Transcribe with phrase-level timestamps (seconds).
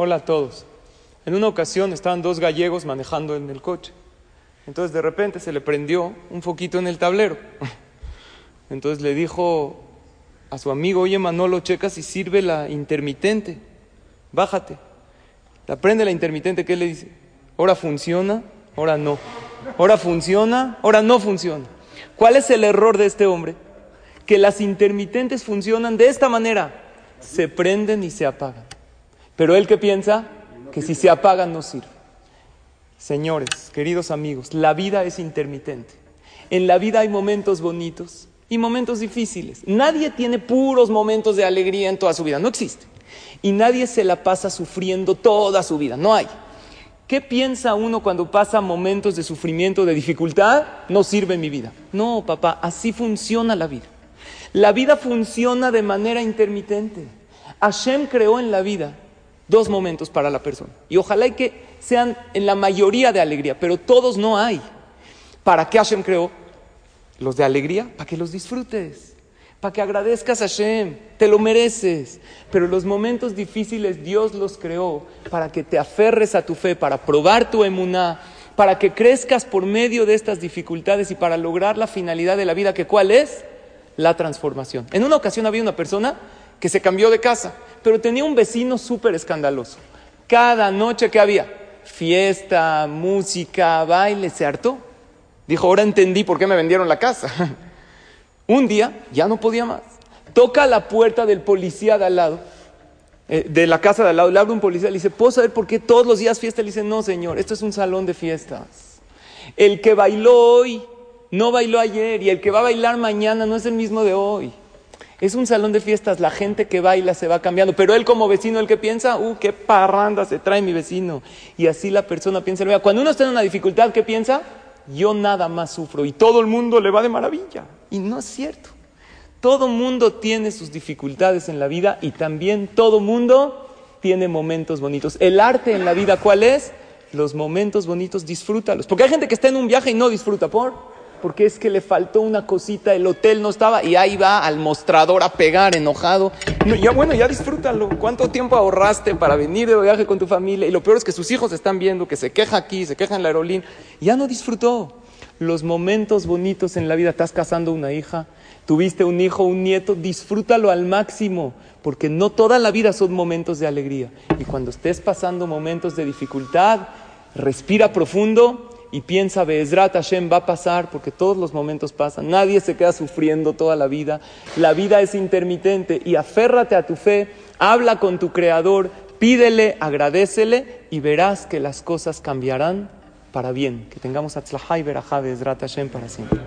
[0.00, 0.64] Hola a todos.
[1.26, 3.92] En una ocasión estaban dos gallegos manejando en el coche.
[4.68, 7.36] Entonces de repente se le prendió un foquito en el tablero.
[8.70, 9.80] Entonces le dijo
[10.50, 13.58] a su amigo, oye Manolo, checa si sirve la intermitente.
[14.30, 14.78] Bájate.
[15.66, 17.08] La prende la intermitente, ¿qué le dice?
[17.56, 18.44] Ahora funciona,
[18.76, 19.18] ahora no.
[19.78, 21.64] Ahora funciona, ahora no funciona.
[22.14, 23.56] ¿Cuál es el error de este hombre?
[24.26, 26.84] Que las intermitentes funcionan de esta manera.
[27.18, 28.67] Se prenden y se apagan.
[29.38, 30.26] Pero él que piensa
[30.72, 31.86] que si se apagan no sirve.
[32.98, 35.94] Señores, queridos amigos, la vida es intermitente.
[36.50, 39.62] En la vida hay momentos bonitos y momentos difíciles.
[39.64, 42.86] Nadie tiene puros momentos de alegría en toda su vida, no existe.
[43.40, 46.26] Y nadie se la pasa sufriendo toda su vida, no hay.
[47.06, 50.64] ¿Qué piensa uno cuando pasa momentos de sufrimiento, de dificultad?
[50.88, 51.72] No sirve mi vida.
[51.92, 53.86] No, papá, así funciona la vida.
[54.52, 57.06] La vida funciona de manera intermitente.
[57.60, 58.96] Hashem creó en la vida
[59.48, 60.70] dos momentos para la persona.
[60.88, 64.60] Y ojalá que sean en la mayoría de alegría, pero todos no hay.
[65.42, 66.30] ¿Para qué Hashem creó
[67.18, 67.90] los de alegría?
[67.96, 69.14] Para que los disfrutes,
[69.60, 72.20] para que agradezcas a Hashem, te lo mereces.
[72.50, 76.98] Pero los momentos difíciles Dios los creó para que te aferres a tu fe, para
[76.98, 78.20] probar tu emuná,
[78.54, 82.54] para que crezcas por medio de estas dificultades y para lograr la finalidad de la
[82.54, 83.44] vida, que cuál es?
[83.96, 84.86] La transformación.
[84.92, 86.18] En una ocasión había una persona
[86.60, 89.78] que se cambió de casa, pero tenía un vecino súper escandaloso.
[90.26, 91.46] Cada noche que había
[91.84, 94.78] fiesta, música, baile, se hartó.
[95.46, 97.30] Dijo, ahora entendí por qué me vendieron la casa.
[98.46, 99.82] un día ya no podía más.
[100.34, 102.40] Toca la puerta del policía de al lado,
[103.28, 105.52] eh, de la casa de al lado, le abre un policía, le dice, ¿puedo saber
[105.52, 106.62] por qué todos los días fiesta?
[106.62, 109.00] Le dice, no señor, esto es un salón de fiestas.
[109.56, 110.82] El que bailó hoy
[111.30, 114.14] no bailó ayer y el que va a bailar mañana no es el mismo de
[114.14, 114.52] hoy.
[115.20, 118.28] Es un salón de fiestas, la gente que baila se va cambiando, pero él como
[118.28, 121.22] vecino, el que piensa, uh, qué parranda se trae mi vecino.
[121.56, 124.42] Y así la persona piensa, cuando uno está en una dificultad, ¿qué piensa?
[124.86, 127.64] Yo nada más sufro y todo el mundo le va de maravilla.
[127.90, 128.70] Y no es cierto.
[129.40, 133.68] Todo mundo tiene sus dificultades en la vida y también todo mundo
[134.00, 135.16] tiene momentos bonitos.
[135.18, 136.70] El arte en la vida, ¿cuál es?
[137.12, 138.86] Los momentos bonitos, disfrútalos.
[138.86, 141.70] Porque hay gente que está en un viaje y no disfruta por porque es que
[141.70, 145.76] le faltó una cosita, el hotel no estaba y ahí va al mostrador a pegar
[145.76, 146.32] enojado.
[146.80, 147.88] ya bueno, ya disfrútalo.
[147.98, 150.66] ¿Cuánto tiempo ahorraste para venir de viaje con tu familia?
[150.66, 153.16] Y lo peor es que sus hijos están viendo que se queja aquí, se queja
[153.16, 153.68] en la aerolínea.
[154.00, 154.92] Ya no disfrutó
[155.38, 157.10] los momentos bonitos en la vida.
[157.10, 158.26] Estás casando una hija,
[158.66, 161.52] tuviste un hijo, un nieto, disfrútalo al máximo,
[161.82, 164.10] porque no toda la vida son momentos de alegría.
[164.38, 166.88] Y cuando estés pasando momentos de dificultad,
[167.34, 172.28] respira profundo y piensa, Be'ezrat Hashem va a pasar porque todos los momentos pasan.
[172.30, 174.20] Nadie se queda sufriendo toda la vida.
[174.56, 177.28] La vida es intermitente y aférrate a tu fe,
[177.58, 182.90] habla con tu Creador, pídele, agradecele y verás que las cosas cambiarán
[183.32, 183.86] para bien.
[183.90, 186.40] Que tengamos Atzlahai Berajá Be'ezrat Hashem para siempre.